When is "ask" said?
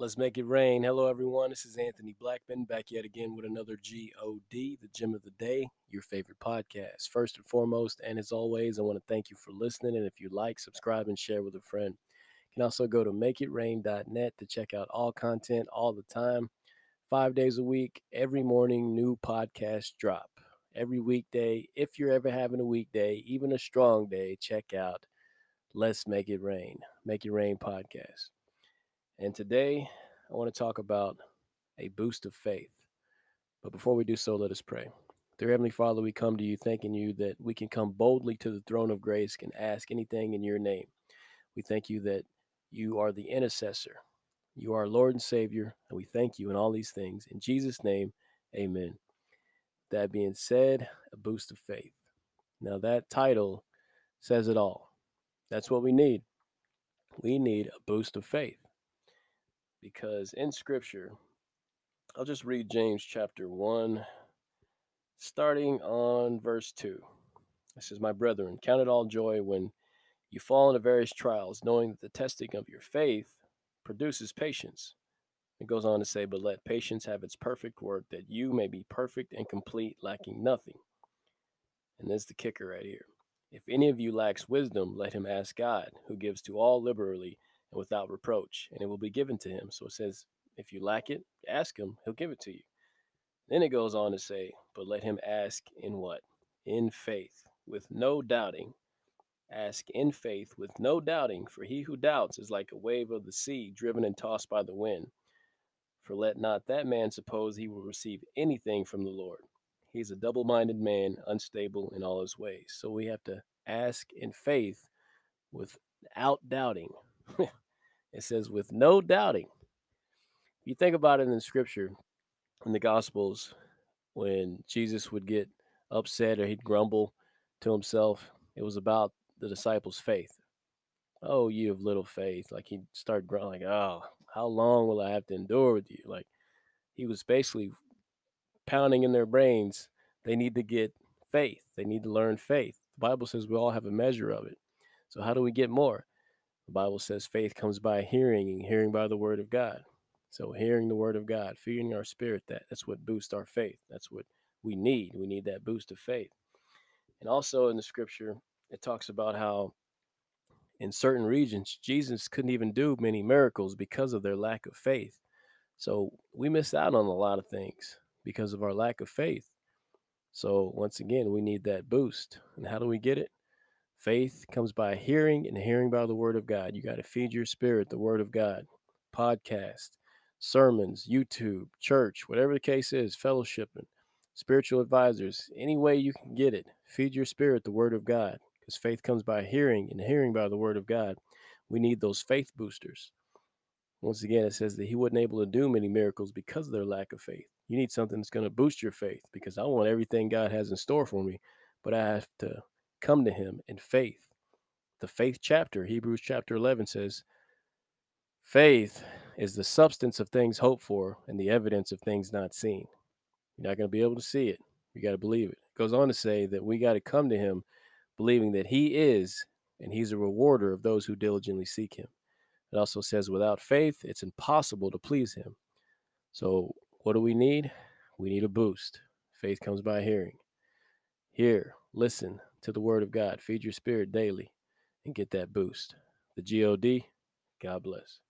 39.58-39.90, 85.26-85.56, 91.48-91.78, 95.26-95.62, 99.50-99.88, 113.66-114.12